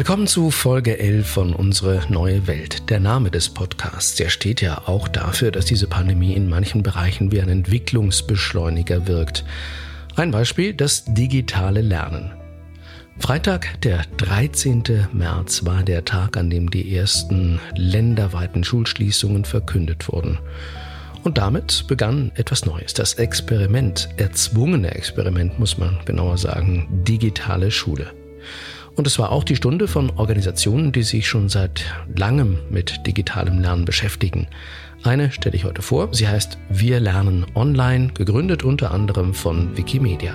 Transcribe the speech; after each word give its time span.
Willkommen 0.00 0.26
zu 0.26 0.50
Folge 0.50 0.98
11 0.98 1.28
von 1.28 1.52
Unsere 1.52 2.00
neue 2.08 2.46
Welt. 2.46 2.88
Der 2.88 3.00
Name 3.00 3.30
des 3.30 3.50
Podcasts, 3.50 4.14
der 4.14 4.30
steht 4.30 4.62
ja 4.62 4.88
auch 4.88 5.08
dafür, 5.08 5.50
dass 5.50 5.66
diese 5.66 5.88
Pandemie 5.88 6.32
in 6.32 6.48
manchen 6.48 6.82
Bereichen 6.82 7.30
wie 7.32 7.42
ein 7.42 7.50
Entwicklungsbeschleuniger 7.50 9.06
wirkt. 9.06 9.44
Ein 10.16 10.30
Beispiel, 10.30 10.72
das 10.72 11.04
digitale 11.04 11.82
Lernen. 11.82 12.32
Freitag, 13.18 13.78
der 13.82 14.04
13. 14.16 15.08
März, 15.12 15.66
war 15.66 15.82
der 15.82 16.06
Tag, 16.06 16.38
an 16.38 16.48
dem 16.48 16.70
die 16.70 16.96
ersten 16.96 17.60
länderweiten 17.74 18.64
Schulschließungen 18.64 19.44
verkündet 19.44 20.10
wurden. 20.10 20.38
Und 21.24 21.36
damit 21.36 21.84
begann 21.88 22.32
etwas 22.36 22.64
Neues, 22.64 22.94
das 22.94 23.12
Experiment, 23.12 24.08
erzwungene 24.16 24.94
Experiment 24.94 25.58
muss 25.58 25.76
man 25.76 25.98
genauer 26.06 26.38
sagen, 26.38 26.88
digitale 27.06 27.70
Schule. 27.70 28.14
Und 29.00 29.06
es 29.06 29.18
war 29.18 29.32
auch 29.32 29.44
die 29.44 29.56
Stunde 29.56 29.88
von 29.88 30.10
Organisationen, 30.10 30.92
die 30.92 31.04
sich 31.04 31.26
schon 31.26 31.48
seit 31.48 31.86
langem 32.14 32.58
mit 32.68 33.06
digitalem 33.06 33.58
Lernen 33.58 33.86
beschäftigen. 33.86 34.46
Eine 35.02 35.32
stelle 35.32 35.56
ich 35.56 35.64
heute 35.64 35.80
vor. 35.80 36.12
Sie 36.12 36.28
heißt 36.28 36.58
Wir 36.68 37.00
lernen 37.00 37.46
online, 37.54 38.08
gegründet 38.08 38.62
unter 38.62 38.90
anderem 38.90 39.32
von 39.32 39.74
Wikimedia. 39.74 40.34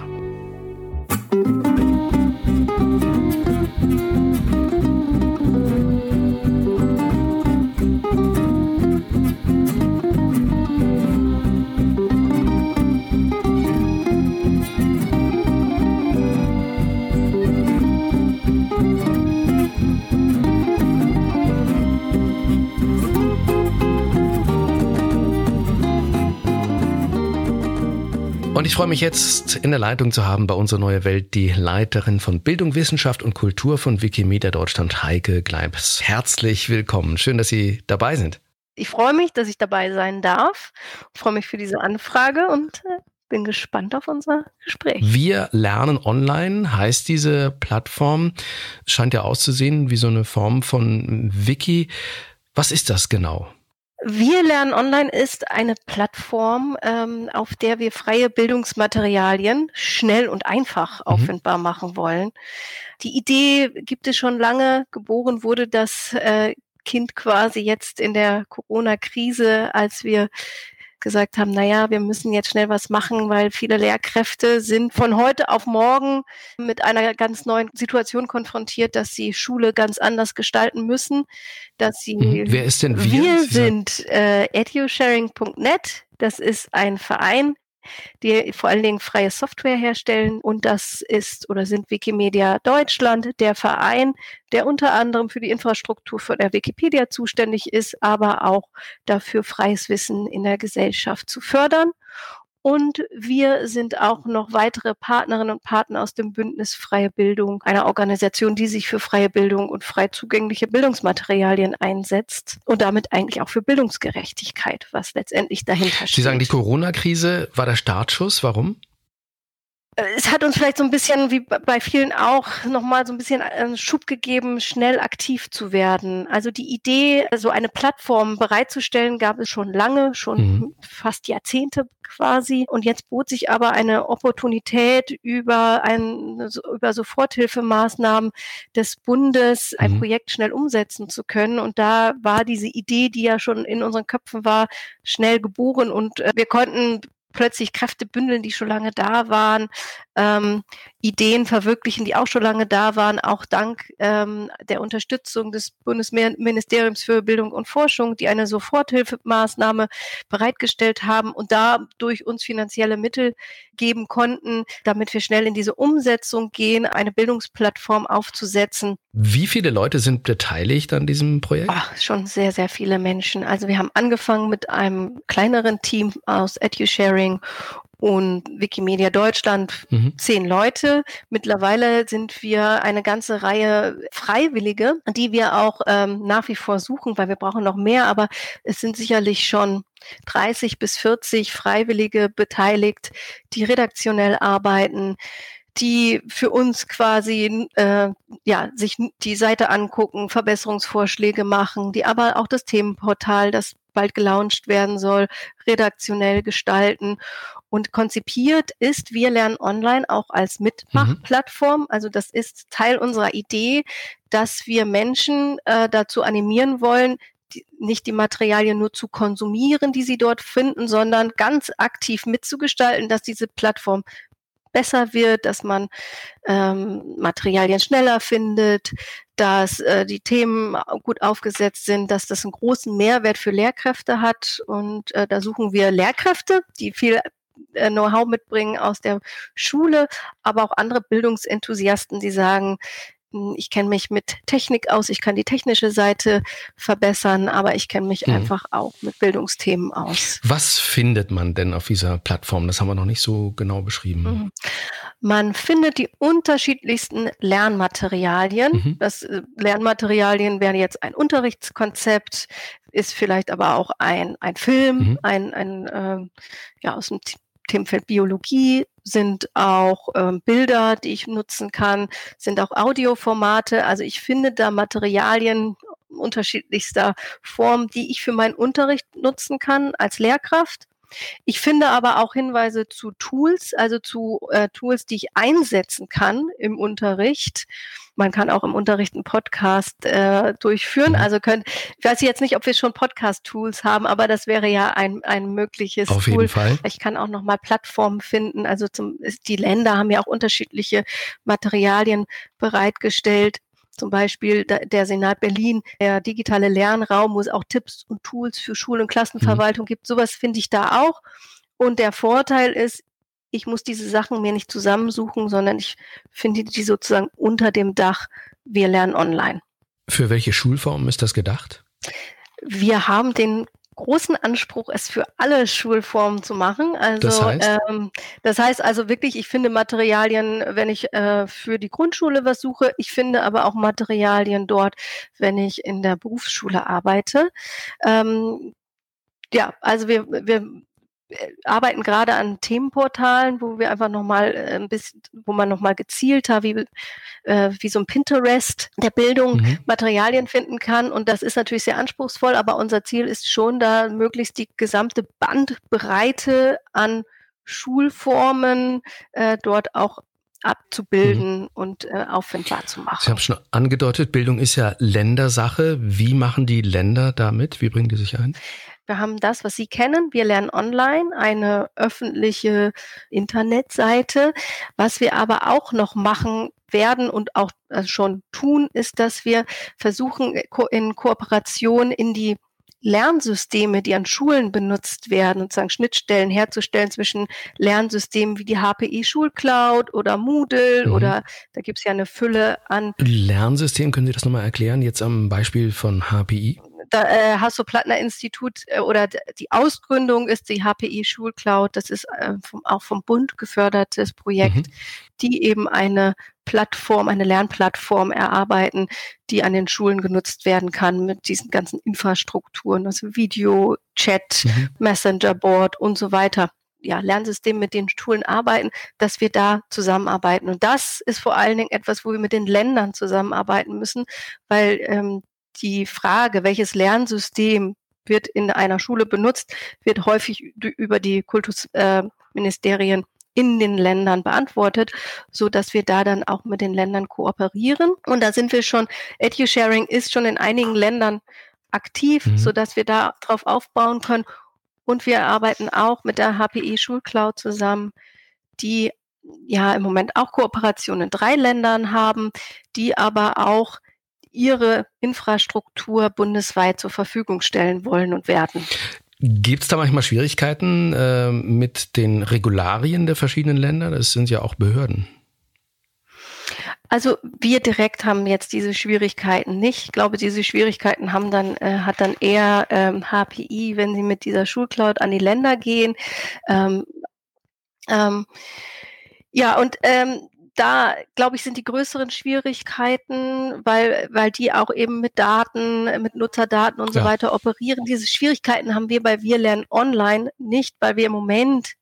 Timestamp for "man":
225.63-225.87, 251.31-251.53, 255.21-255.53, 288.15-288.31, 345.53-345.69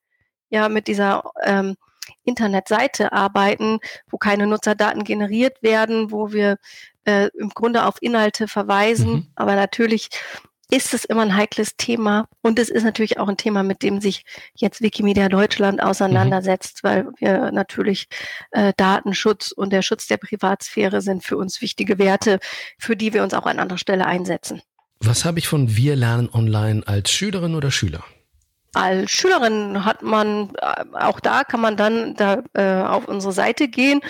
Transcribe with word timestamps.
ja 0.49 0.69
mit 0.69 0.87
dieser 0.87 1.23
ähm, 1.43 1.75
Internetseite 2.23 3.13
arbeiten, 3.13 3.79
wo 4.09 4.17
keine 4.17 4.47
Nutzerdaten 4.47 5.03
generiert 5.03 5.61
werden, 5.61 6.11
wo 6.11 6.31
wir 6.31 6.57
äh, 7.05 7.29
im 7.37 7.49
Grunde 7.49 7.85
auf 7.85 8.01
Inhalte 8.01 8.47
verweisen. 8.47 9.11
Mhm. 9.13 9.27
Aber 9.35 9.55
natürlich 9.55 10.09
ist 10.70 10.93
es 10.93 11.05
immer 11.05 11.22
ein 11.22 11.36
heikles 11.36 11.75
Thema. 11.77 12.27
Und 12.41 12.60
es 12.60 12.70
ist 12.70 12.84
natürlich 12.84 13.20
auch 13.20 13.27
ein 13.27 13.38
Thema, 13.38 13.63
mit 13.63 13.84
dem 13.84 14.01
sich 14.01 14.25
jetzt 14.55 14.82
Wikimedia 14.82 15.29
Deutschland 15.29 15.82
auseinandersetzt, 15.82 16.84
mhm. 16.84 16.88
weil 16.88 17.08
wir 17.17 17.51
natürlich 17.51 18.08
äh, 18.51 18.74
Datenschutz 18.77 19.51
und 19.51 19.72
der 19.72 19.82
Schutz 19.82 20.08
der 20.08 20.17
Privatsphäre 20.17 21.01
sind 21.01 21.24
für 21.24 21.38
uns 21.38 21.62
wichtige 21.62 21.98
Werte, 22.00 22.39
für 22.77 22.96
die 22.96 23.13
wir 23.13 23.24
uns 23.24 23.34
auch 23.34 23.46
an 23.46 23.60
anderer 23.60 23.77
Stelle 23.77 24.05
einsetzen. 24.05 24.62
Was 25.00 25.25
habe 25.25 25.39
ich 25.39 25.48
von 25.48 25.75
Wir 25.75 25.96
lernen 25.96 26.29
online 26.32 26.84
als 26.86 27.12
Schülerin 27.12 27.55
oder 27.55 27.72
Schüler? 27.72 28.03
Als 28.73 29.11
Schülerin 29.11 29.85
hat 29.85 30.01
man, 30.01 30.53
äh, 30.55 30.83
auch 30.93 31.19
da 31.19 31.43
kann 31.43 31.61
man 31.61 31.77
dann 31.77 32.15
da, 32.15 32.43
äh, 32.53 32.83
auf 32.83 33.07
unsere 33.07 33.31
Seite 33.31 33.67
gehen, 33.67 34.01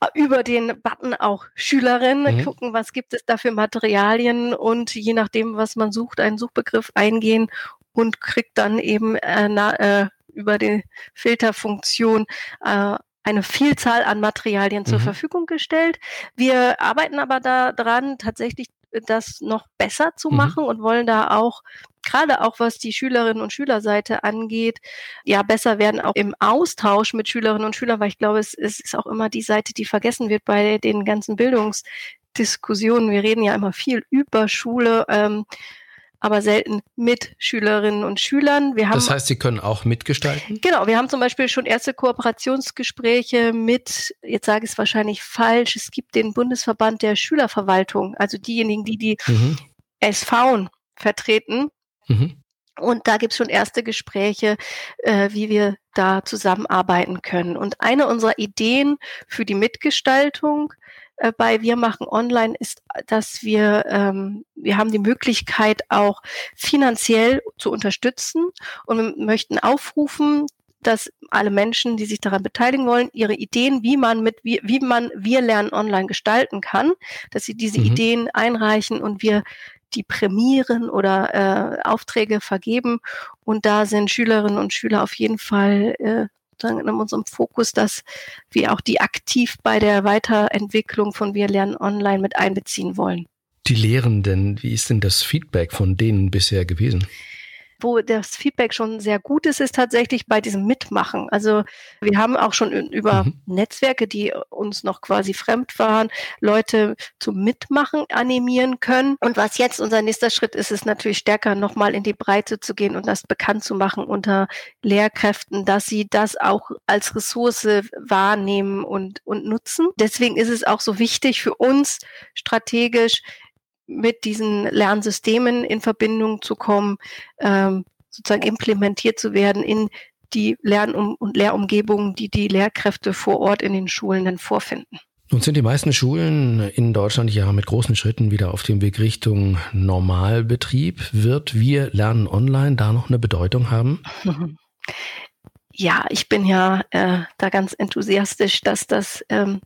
äh, 0.00 0.06
über 0.14 0.42
den 0.42 0.80
Button 0.82 1.14
auch 1.14 1.46
Schülerin, 1.54 2.22
mhm. 2.22 2.44
gucken, 2.44 2.72
was 2.72 2.92
gibt 2.92 3.14
es 3.14 3.24
da 3.24 3.36
für 3.36 3.50
Materialien 3.50 4.54
und 4.54 4.94
je 4.94 5.14
nachdem, 5.14 5.56
was 5.56 5.76
man 5.76 5.92
sucht, 5.92 6.20
einen 6.20 6.38
Suchbegriff 6.38 6.90
eingehen 6.94 7.48
und 7.92 8.20
kriegt 8.20 8.58
dann 8.58 8.78
eben 8.78 9.16
äh, 9.16 9.48
na, 9.48 9.74
äh, 9.74 10.08
über 10.34 10.58
die 10.58 10.84
Filterfunktion 11.14 12.26
äh, 12.64 12.96
eine 13.24 13.42
Vielzahl 13.42 14.02
an 14.04 14.20
Materialien 14.20 14.84
zur 14.84 14.98
mhm. 14.98 15.04
Verfügung 15.04 15.46
gestellt. 15.46 15.98
Wir 16.34 16.80
arbeiten 16.80 17.18
aber 17.18 17.40
daran, 17.40 18.18
tatsächlich 18.18 18.68
das 19.06 19.40
noch 19.40 19.66
besser 19.78 20.12
zu 20.16 20.30
mhm. 20.30 20.36
machen 20.36 20.64
und 20.64 20.82
wollen 20.82 21.06
da 21.06 21.36
auch 21.36 21.62
gerade 22.04 22.40
auch 22.40 22.58
was 22.58 22.78
die 22.78 22.92
Schülerinnen 22.92 23.42
und 23.42 23.52
Schülerseite 23.52 24.24
angeht, 24.24 24.80
ja 25.24 25.42
besser 25.42 25.78
werden 25.78 26.00
auch 26.00 26.14
im 26.14 26.34
Austausch 26.40 27.14
mit 27.14 27.28
Schülerinnen 27.28 27.64
und 27.64 27.76
Schülern, 27.76 28.00
weil 28.00 28.08
ich 28.08 28.18
glaube, 28.18 28.38
es, 28.38 28.54
es 28.54 28.80
ist 28.80 28.96
auch 28.96 29.06
immer 29.06 29.28
die 29.28 29.42
Seite, 29.42 29.72
die 29.72 29.84
vergessen 29.84 30.28
wird 30.28 30.44
bei 30.44 30.78
den 30.78 31.04
ganzen 31.04 31.36
Bildungsdiskussionen. 31.36 33.10
Wir 33.10 33.22
reden 33.22 33.44
ja 33.44 33.54
immer 33.54 33.72
viel 33.72 34.04
über 34.10 34.48
Schule. 34.48 35.04
Ähm, 35.08 35.44
aber 36.22 36.40
selten 36.40 36.82
mit 36.94 37.34
Schülerinnen 37.36 38.04
und 38.04 38.20
Schülern. 38.20 38.76
Wir 38.76 38.88
haben, 38.88 38.94
das 38.94 39.10
heißt, 39.10 39.26
Sie 39.26 39.36
können 39.36 39.58
auch 39.58 39.84
mitgestalten? 39.84 40.60
Genau, 40.60 40.86
wir 40.86 40.96
haben 40.96 41.08
zum 41.08 41.18
Beispiel 41.18 41.48
schon 41.48 41.66
erste 41.66 41.94
Kooperationsgespräche 41.94 43.52
mit, 43.52 44.14
jetzt 44.22 44.46
sage 44.46 44.64
ich 44.64 44.70
es 44.70 44.78
wahrscheinlich 44.78 45.24
falsch, 45.24 45.74
es 45.74 45.90
gibt 45.90 46.14
den 46.14 46.32
Bundesverband 46.32 47.02
der 47.02 47.16
Schülerverwaltung, 47.16 48.14
also 48.14 48.38
diejenigen, 48.38 48.84
die 48.84 48.98
die 48.98 49.18
mhm. 49.26 49.58
SV 49.98 50.68
vertreten. 50.94 51.70
Mhm. 52.06 52.36
Und 52.78 53.08
da 53.08 53.16
gibt 53.16 53.32
es 53.32 53.36
schon 53.36 53.48
erste 53.48 53.82
Gespräche, 53.82 54.56
äh, 54.98 55.28
wie 55.32 55.48
wir 55.48 55.74
da 55.92 56.24
zusammenarbeiten 56.24 57.20
können. 57.20 57.56
Und 57.56 57.80
eine 57.80 58.06
unserer 58.06 58.38
Ideen 58.38 58.96
für 59.26 59.44
die 59.44 59.54
Mitgestaltung 59.54 60.72
äh, 61.22 61.32
bei 61.36 61.62
Wir 61.62 61.76
machen 61.76 62.06
online 62.08 62.54
ist, 62.58 62.82
dass 63.06 63.42
wir, 63.42 63.84
ähm, 63.88 64.44
wir 64.56 64.76
haben 64.76 64.90
die 64.90 64.98
Möglichkeit 64.98 65.82
auch 65.88 66.20
finanziell 66.56 67.42
zu 67.58 67.70
unterstützen 67.70 68.46
und 68.86 68.98
wir 68.98 69.24
möchten 69.24 69.58
aufrufen, 69.60 70.46
dass 70.82 71.12
alle 71.30 71.50
Menschen, 71.50 71.96
die 71.96 72.06
sich 72.06 72.20
daran 72.20 72.42
beteiligen 72.42 72.86
wollen, 72.86 73.08
ihre 73.12 73.34
Ideen, 73.34 73.84
wie 73.84 73.96
man 73.96 74.24
mit, 74.24 74.38
wie, 74.42 74.60
wie 74.64 74.80
man 74.80 75.10
Wir 75.14 75.40
lernen 75.40 75.72
online 75.72 76.06
gestalten 76.06 76.60
kann, 76.60 76.92
dass 77.30 77.44
sie 77.44 77.54
diese 77.54 77.78
mhm. 77.78 77.86
Ideen 77.86 78.28
einreichen 78.34 79.00
und 79.00 79.22
wir 79.22 79.44
die 79.94 80.02
prämieren 80.02 80.90
oder 80.90 81.34
äh, 81.34 81.88
Aufträge 81.88 82.40
vergeben. 82.40 82.98
Und 83.44 83.64
da 83.64 83.86
sind 83.86 84.10
Schülerinnen 84.10 84.58
und 84.58 84.72
Schüler 84.72 85.04
auf 85.04 85.14
jeden 85.14 85.38
Fall 85.38 85.94
äh, 86.00 86.26
in 86.68 86.88
unserem 86.88 87.24
Fokus, 87.24 87.72
dass 87.72 88.02
wir 88.50 88.72
auch 88.72 88.80
die 88.80 89.00
aktiv 89.00 89.56
bei 89.62 89.78
der 89.78 90.04
Weiterentwicklung 90.04 91.12
von 91.12 91.34
Wir 91.34 91.48
lernen 91.48 91.76
online 91.76 92.20
mit 92.20 92.36
einbeziehen 92.36 92.96
wollen. 92.96 93.26
Die 93.66 93.74
Lehrenden, 93.74 94.62
wie 94.62 94.72
ist 94.72 94.90
denn 94.90 95.00
das 95.00 95.22
Feedback 95.22 95.72
von 95.72 95.96
denen 95.96 96.30
bisher 96.30 96.64
gewesen? 96.64 97.06
Wo 97.82 98.00
das 98.00 98.36
Feedback 98.36 98.74
schon 98.74 99.00
sehr 99.00 99.18
gut 99.18 99.46
ist, 99.46 99.60
ist 99.60 99.74
tatsächlich 99.74 100.26
bei 100.26 100.40
diesem 100.40 100.66
Mitmachen. 100.66 101.28
Also 101.30 101.64
wir 102.00 102.18
haben 102.18 102.36
auch 102.36 102.52
schon 102.52 102.72
über 102.72 103.24
mhm. 103.24 103.40
Netzwerke, 103.46 104.06
die 104.06 104.32
uns 104.50 104.84
noch 104.84 105.00
quasi 105.00 105.34
fremd 105.34 105.78
waren, 105.78 106.08
Leute 106.40 106.96
zum 107.18 107.42
Mitmachen 107.42 108.04
animieren 108.10 108.80
können. 108.80 109.16
Und 109.20 109.36
was 109.36 109.58
jetzt 109.58 109.80
unser 109.80 110.02
nächster 110.02 110.30
Schritt 110.30 110.54
ist, 110.54 110.70
ist 110.70 110.86
natürlich 110.86 111.18
stärker 111.18 111.54
nochmal 111.54 111.94
in 111.94 112.02
die 112.02 112.14
Breite 112.14 112.60
zu 112.60 112.74
gehen 112.74 112.96
und 112.96 113.06
das 113.06 113.22
bekannt 113.22 113.64
zu 113.64 113.74
machen 113.74 114.04
unter 114.04 114.48
Lehrkräften, 114.82 115.64
dass 115.64 115.86
sie 115.86 116.06
das 116.08 116.36
auch 116.36 116.70
als 116.86 117.14
Ressource 117.14 117.66
wahrnehmen 117.98 118.84
und, 118.84 119.20
und 119.24 119.44
nutzen. 119.44 119.88
Deswegen 119.98 120.36
ist 120.36 120.48
es 120.48 120.64
auch 120.64 120.80
so 120.80 120.98
wichtig 120.98 121.42
für 121.42 121.54
uns 121.54 121.98
strategisch, 122.34 123.22
mit 123.86 124.24
diesen 124.24 124.64
Lernsystemen 124.64 125.64
in 125.64 125.80
Verbindung 125.80 126.42
zu 126.42 126.56
kommen, 126.56 126.96
ähm, 127.40 127.84
sozusagen 128.10 128.42
implementiert 128.42 129.18
zu 129.18 129.32
werden 129.32 129.62
in 129.62 129.88
die 130.34 130.56
Lern- 130.62 130.94
und 130.94 131.36
Lehrumgebungen, 131.36 132.14
die 132.14 132.28
die 132.28 132.48
Lehrkräfte 132.48 133.12
vor 133.12 133.40
Ort 133.40 133.62
in 133.62 133.72
den 133.72 133.88
Schulen 133.88 134.24
dann 134.24 134.38
vorfinden. 134.38 134.98
Nun 135.30 135.40
sind 135.40 135.56
die 135.56 135.62
meisten 135.62 135.94
Schulen 135.94 136.60
in 136.60 136.92
Deutschland 136.92 137.32
ja 137.32 137.52
mit 137.52 137.64
großen 137.64 137.96
Schritten 137.96 138.30
wieder 138.30 138.52
auf 138.52 138.62
dem 138.62 138.82
Weg 138.82 138.98
Richtung 138.98 139.56
Normalbetrieb. 139.72 141.08
Wird 141.12 141.54
wir 141.54 141.90
lernen 141.92 142.26
online 142.26 142.76
da 142.76 142.92
noch 142.92 143.08
eine 143.08 143.18
Bedeutung 143.18 143.70
haben? 143.70 144.02
Ja, 145.74 146.04
ich 146.10 146.28
bin 146.28 146.44
ja 146.44 146.82
äh, 146.90 147.20
da 147.38 147.48
ganz 147.48 147.74
enthusiastisch, 147.76 148.60
dass 148.60 148.86
das 148.86 149.24
ähm, 149.30 149.60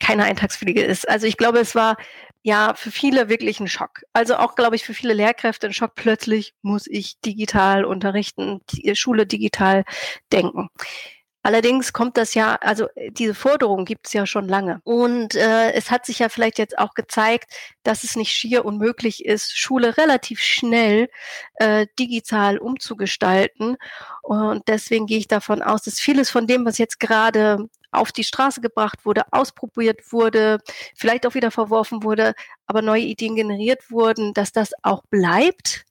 keine 0.00 0.24
Eintagsfliege 0.24 0.82
ist. 0.82 1.08
Also 1.08 1.28
ich 1.28 1.36
glaube, 1.36 1.60
es 1.60 1.76
war 1.76 1.96
ja 2.42 2.74
für 2.74 2.90
viele 2.90 3.28
wirklich 3.28 3.60
ein 3.60 3.68
Schock. 3.68 4.02
Also 4.12 4.36
auch, 4.36 4.54
glaube 4.54 4.76
ich, 4.76 4.84
für 4.84 4.94
viele 4.94 5.14
Lehrkräfte 5.14 5.66
ein 5.66 5.72
Schock. 5.72 5.94
Plötzlich 5.94 6.54
muss 6.62 6.86
ich 6.86 7.20
digital 7.20 7.84
unterrichten, 7.84 8.60
die 8.70 8.94
Schule 8.96 9.26
digital 9.26 9.84
denken. 10.32 10.68
Allerdings 11.48 11.94
kommt 11.94 12.18
das 12.18 12.34
ja, 12.34 12.56
also 12.56 12.88
diese 13.12 13.32
Forderung 13.32 13.86
gibt 13.86 14.06
es 14.06 14.12
ja 14.12 14.26
schon 14.26 14.46
lange. 14.46 14.82
Und 14.84 15.34
äh, 15.34 15.72
es 15.72 15.90
hat 15.90 16.04
sich 16.04 16.18
ja 16.18 16.28
vielleicht 16.28 16.58
jetzt 16.58 16.76
auch 16.76 16.92
gezeigt, 16.92 17.50
dass 17.84 18.04
es 18.04 18.16
nicht 18.16 18.32
schier 18.32 18.66
unmöglich 18.66 19.24
ist, 19.24 19.56
Schule 19.56 19.96
relativ 19.96 20.40
schnell 20.42 21.08
äh, 21.54 21.86
digital 21.98 22.58
umzugestalten. 22.58 23.78
Und 24.20 24.68
deswegen 24.68 25.06
gehe 25.06 25.16
ich 25.16 25.26
davon 25.26 25.62
aus, 25.62 25.80
dass 25.80 25.98
vieles 26.00 26.28
von 26.28 26.46
dem, 26.46 26.66
was 26.66 26.76
jetzt 26.76 27.00
gerade 27.00 27.70
auf 27.92 28.12
die 28.12 28.24
Straße 28.24 28.60
gebracht 28.60 29.06
wurde, 29.06 29.22
ausprobiert 29.32 30.12
wurde, 30.12 30.58
vielleicht 30.94 31.26
auch 31.26 31.32
wieder 31.32 31.50
verworfen 31.50 32.02
wurde, 32.02 32.34
aber 32.66 32.82
neue 32.82 33.04
Ideen 33.04 33.36
generiert 33.36 33.90
wurden, 33.90 34.34
dass 34.34 34.52
das 34.52 34.72
auch 34.82 35.02
bleibt. 35.08 35.86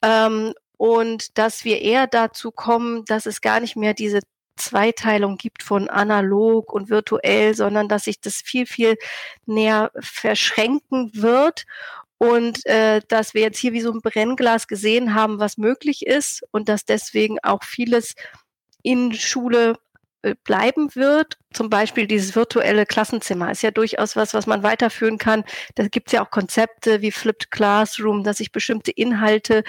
Ähm, 0.00 0.54
und 0.78 1.36
dass 1.36 1.66
wir 1.66 1.82
eher 1.82 2.06
dazu 2.06 2.52
kommen, 2.52 3.04
dass 3.04 3.26
es 3.26 3.42
gar 3.42 3.60
nicht 3.60 3.76
mehr 3.76 3.92
diese 3.92 4.20
Zweiteilung 4.58 5.36
gibt 5.36 5.62
von 5.62 5.88
analog 5.88 6.72
und 6.72 6.90
virtuell, 6.90 7.54
sondern 7.54 7.88
dass 7.88 8.04
sich 8.04 8.20
das 8.20 8.36
viel, 8.36 8.66
viel 8.66 8.96
näher 9.46 9.90
verschränken 9.98 11.10
wird. 11.14 11.64
Und 12.18 12.66
äh, 12.66 13.00
dass 13.06 13.32
wir 13.34 13.42
jetzt 13.42 13.58
hier 13.58 13.72
wie 13.72 13.80
so 13.80 13.92
ein 13.92 14.00
Brennglas 14.00 14.66
gesehen 14.66 15.14
haben, 15.14 15.38
was 15.38 15.56
möglich 15.56 16.04
ist 16.04 16.42
und 16.50 16.68
dass 16.68 16.84
deswegen 16.84 17.38
auch 17.44 17.62
vieles 17.62 18.14
in 18.82 19.12
Schule 19.12 19.76
bleiben 20.44 20.94
wird. 20.94 21.38
Zum 21.52 21.70
Beispiel 21.70 22.06
dieses 22.06 22.34
virtuelle 22.34 22.86
Klassenzimmer 22.86 23.50
ist 23.50 23.62
ja 23.62 23.70
durchaus 23.70 24.16
was, 24.16 24.34
was 24.34 24.46
man 24.46 24.62
weiterführen 24.62 25.16
kann. 25.16 25.44
Da 25.76 25.86
gibt 25.86 26.08
es 26.08 26.12
ja 26.12 26.24
auch 26.24 26.30
Konzepte 26.30 27.00
wie 27.00 27.12
Flipped 27.12 27.50
Classroom, 27.50 28.24
dass 28.24 28.40
ich 28.40 28.52
bestimmte 28.52 28.90
Inhalte 28.90 29.62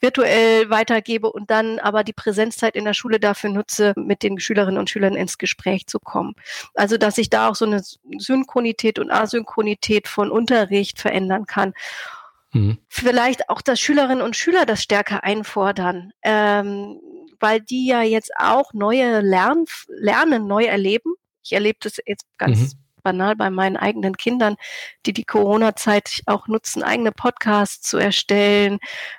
virtuell 0.00 0.70
weitergebe 0.70 1.30
und 1.30 1.50
dann 1.50 1.78
aber 1.78 2.02
die 2.02 2.14
Präsenzzeit 2.14 2.74
in 2.74 2.84
der 2.84 2.94
Schule 2.94 3.20
dafür 3.20 3.50
nutze, 3.50 3.92
mit 3.96 4.22
den 4.22 4.40
Schülerinnen 4.40 4.78
und 4.78 4.88
Schülern 4.88 5.14
ins 5.14 5.38
Gespräch 5.38 5.86
zu 5.86 6.00
kommen. 6.00 6.34
Also 6.74 6.96
dass 6.96 7.18
ich 7.18 7.28
da 7.28 7.50
auch 7.50 7.54
so 7.54 7.66
eine 7.66 7.82
Synchronität 8.18 8.98
und 8.98 9.10
Asynchronität 9.10 10.08
von 10.08 10.30
Unterricht 10.30 10.98
verändern 10.98 11.44
kann. 11.46 11.74
Mhm. 12.52 12.78
Vielleicht 12.88 13.48
auch, 13.48 13.60
dass 13.60 13.78
Schülerinnen 13.78 14.22
und 14.22 14.34
Schüler 14.34 14.66
das 14.66 14.82
stärker 14.82 15.22
einfordern. 15.24 16.12
Ähm, 16.22 17.00
weil 17.40 17.60
die 17.60 17.86
ja 17.86 18.02
jetzt 18.02 18.30
auch 18.36 18.72
neue 18.72 19.20
Lern 19.20 19.64
Lernen 19.88 20.46
neu 20.46 20.64
erleben. 20.64 21.14
Ich 21.42 21.52
erlebe 21.52 21.78
das 21.80 21.96
jetzt 22.06 22.26
ganz 22.38 22.74
mhm. 22.74 22.78
banal 23.02 23.36
bei 23.36 23.50
meinen 23.50 23.76
eigenen 23.76 24.16
Kindern, 24.16 24.56
die 25.06 25.12
die 25.12 25.24
Corona-Zeit 25.24 26.22
auch 26.26 26.46
nutzen, 26.46 26.82
eigene 26.82 27.12
Podcasts 27.12 27.88
zu 27.88 27.98
erstellen, 27.98 28.78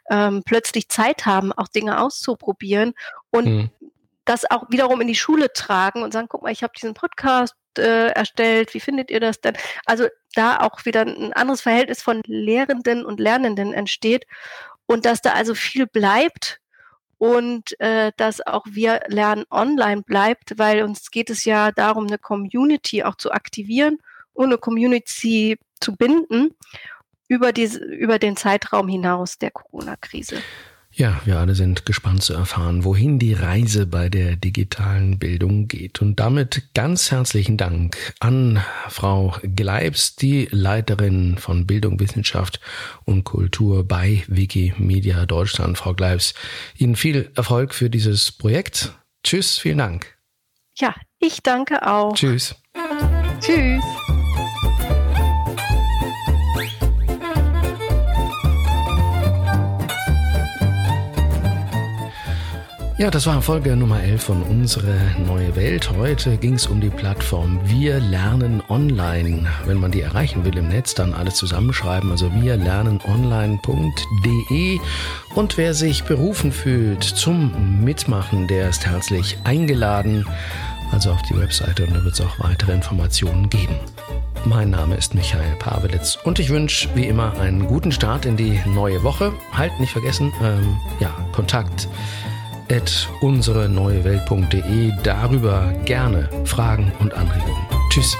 ähm, 0.09 0.43
plötzlich 0.45 0.89
Zeit 0.89 1.25
haben, 1.25 1.51
auch 1.51 1.67
Dinge 1.67 1.99
auszuprobieren 1.99 2.93
und 3.31 3.45
mhm. 3.45 3.69
das 4.25 4.49
auch 4.49 4.69
wiederum 4.69 5.01
in 5.01 5.07
die 5.07 5.15
Schule 5.15 5.51
tragen 5.51 6.03
und 6.03 6.13
sagen, 6.13 6.27
guck 6.29 6.43
mal, 6.43 6.51
ich 6.51 6.63
habe 6.63 6.73
diesen 6.75 6.93
Podcast 6.93 7.55
äh, 7.77 8.11
erstellt, 8.11 8.73
wie 8.73 8.79
findet 8.79 9.09
ihr 9.11 9.19
das 9.19 9.41
denn? 9.41 9.57
Also 9.85 10.07
da 10.35 10.59
auch 10.59 10.85
wieder 10.85 11.01
ein 11.01 11.33
anderes 11.33 11.61
Verhältnis 11.61 12.01
von 12.01 12.21
Lehrenden 12.25 13.05
und 13.05 13.19
Lernenden 13.19 13.73
entsteht 13.73 14.25
und 14.85 15.05
dass 15.05 15.21
da 15.21 15.31
also 15.33 15.55
viel 15.55 15.87
bleibt 15.87 16.60
und 17.21 17.79
äh, 17.79 18.11
dass 18.17 18.41
auch 18.41 18.65
wir 18.67 19.01
lernen 19.05 19.45
online 19.51 20.01
bleibt, 20.01 20.57
weil 20.57 20.81
uns 20.81 21.11
geht 21.11 21.29
es 21.29 21.45
ja 21.45 21.71
darum, 21.71 22.07
eine 22.07 22.17
Community 22.17 23.03
auch 23.03 23.13
zu 23.13 23.31
aktivieren 23.31 23.99
und 24.33 24.47
eine 24.47 24.57
Community 24.57 25.59
zu 25.79 25.95
binden 25.95 26.55
über, 27.27 27.53
diese, 27.53 27.77
über 27.77 28.17
den 28.17 28.37
Zeitraum 28.37 28.87
hinaus 28.87 29.37
der 29.37 29.51
Corona-Krise. 29.51 30.41
Ja, 30.93 31.21
wir 31.23 31.39
alle 31.39 31.55
sind 31.55 31.85
gespannt 31.85 32.21
zu 32.21 32.33
erfahren, 32.33 32.83
wohin 32.83 33.17
die 33.17 33.33
Reise 33.33 33.85
bei 33.85 34.09
der 34.09 34.35
digitalen 34.35 35.19
Bildung 35.19 35.67
geht. 35.67 36.01
Und 36.01 36.19
damit 36.19 36.63
ganz 36.73 37.11
herzlichen 37.11 37.55
Dank 37.55 38.13
an 38.19 38.61
Frau 38.89 39.37
Gleibs, 39.41 40.17
die 40.17 40.49
Leiterin 40.51 41.37
von 41.37 41.65
Bildung, 41.65 41.99
Wissenschaft 41.99 42.59
und 43.05 43.23
Kultur 43.23 43.87
bei 43.87 44.23
Wikimedia 44.27 45.25
Deutschland. 45.25 45.77
Frau 45.77 45.93
Gleibs, 45.93 46.33
Ihnen 46.77 46.97
viel 46.97 47.31
Erfolg 47.35 47.73
für 47.73 47.89
dieses 47.89 48.31
Projekt. 48.31 48.93
Tschüss, 49.23 49.59
vielen 49.59 49.77
Dank. 49.77 50.17
Ja, 50.77 50.93
ich 51.19 51.41
danke 51.41 51.87
auch. 51.87 52.15
Tschüss. 52.15 52.55
Tschüss. 53.39 53.83
Ja, 63.01 63.09
das 63.09 63.25
war 63.25 63.41
Folge 63.41 63.75
Nummer 63.75 63.99
11 64.03 64.23
von 64.23 64.43
Unsere 64.43 64.93
neue 65.25 65.55
Welt. 65.55 65.89
Heute 65.89 66.37
ging 66.37 66.53
es 66.53 66.67
um 66.67 66.79
die 66.79 66.91
Plattform 66.91 67.59
Wir 67.63 67.99
lernen 67.99 68.61
online. 68.69 69.47
Wenn 69.65 69.79
man 69.79 69.89
die 69.89 70.01
erreichen 70.01 70.45
will 70.45 70.55
im 70.55 70.67
Netz, 70.67 70.93
dann 70.93 71.15
alles 71.15 71.33
zusammenschreiben. 71.33 72.11
Also 72.11 72.31
wir 72.31 72.57
lernen 72.57 73.01
online.de. 73.03 74.79
Und 75.33 75.57
wer 75.57 75.73
sich 75.73 76.03
berufen 76.03 76.51
fühlt 76.51 77.01
zum 77.01 77.83
Mitmachen, 77.83 78.47
der 78.47 78.69
ist 78.69 78.85
herzlich 78.85 79.39
eingeladen. 79.45 80.27
Also 80.91 81.09
auf 81.09 81.23
die 81.23 81.35
Webseite 81.35 81.87
und 81.87 81.95
da 81.95 82.03
wird 82.03 82.13
es 82.13 82.21
auch 82.21 82.37
weitere 82.37 82.73
Informationen 82.73 83.49
geben. 83.49 83.79
Mein 84.45 84.69
Name 84.69 84.95
ist 84.95 85.15
Michael 85.15 85.55
Pawelitz 85.57 86.19
und 86.23 86.37
ich 86.37 86.49
wünsche 86.51 86.87
wie 86.93 87.07
immer 87.07 87.33
einen 87.39 87.65
guten 87.65 87.91
Start 87.91 88.27
in 88.27 88.37
die 88.37 88.59
neue 88.67 89.01
Woche. 89.01 89.33
Halt 89.53 89.79
nicht 89.79 89.91
vergessen, 89.91 90.31
ähm, 90.43 90.77
ja, 90.99 91.09
Kontakt 91.31 91.87
unsere 93.19 93.67
neue 93.67 94.01
Welt.de. 94.05 94.93
Darüber 95.03 95.73
gerne 95.83 96.29
Fragen 96.45 96.89
und 96.99 97.13
Anregungen. 97.13 97.65
Tschüss. 97.89 98.15